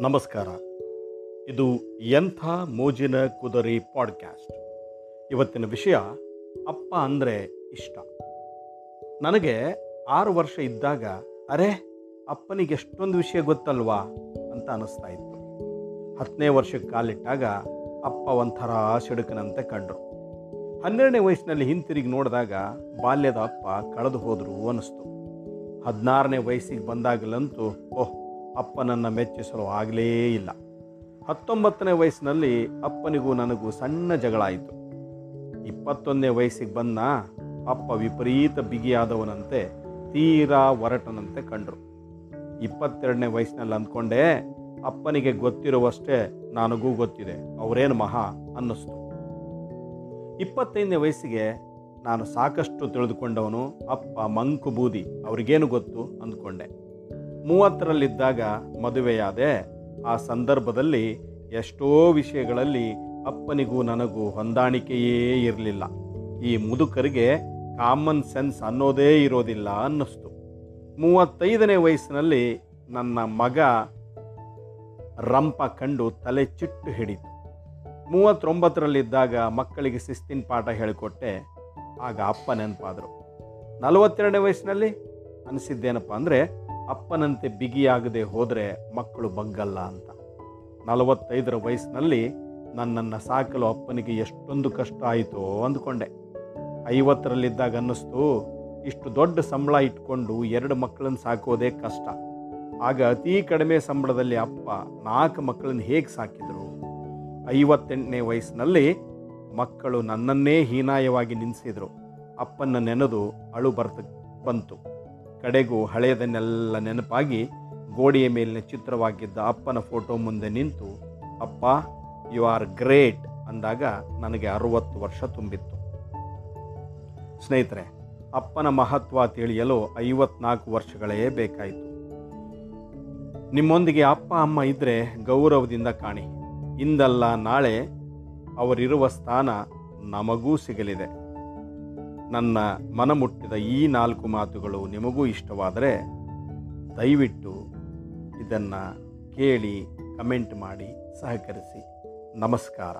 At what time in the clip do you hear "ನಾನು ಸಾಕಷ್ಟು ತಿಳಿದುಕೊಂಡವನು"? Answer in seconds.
52.04-53.86